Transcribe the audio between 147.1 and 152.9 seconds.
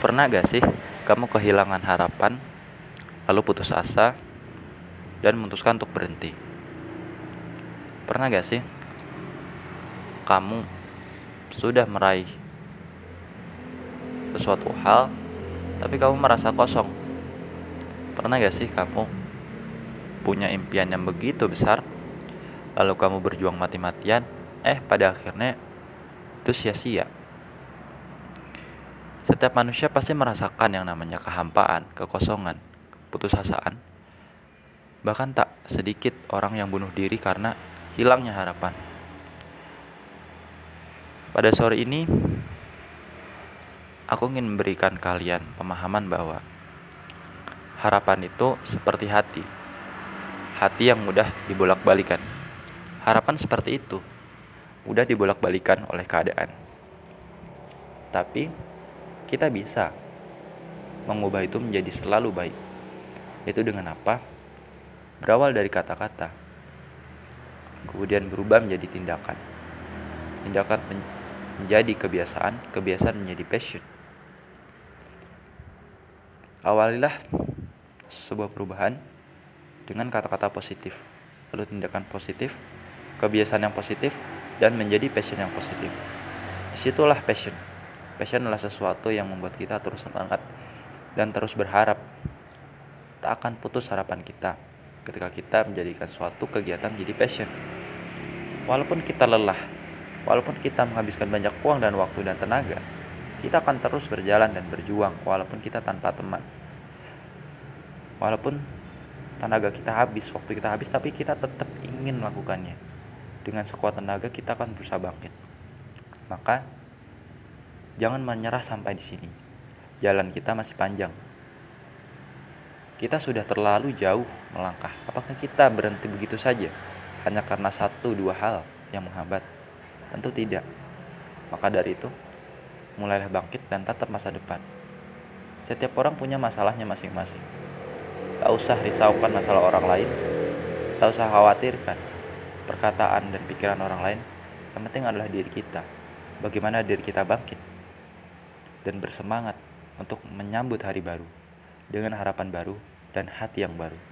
bangkit dan bersemangat untuk menyambut hari baru dengan harapan baru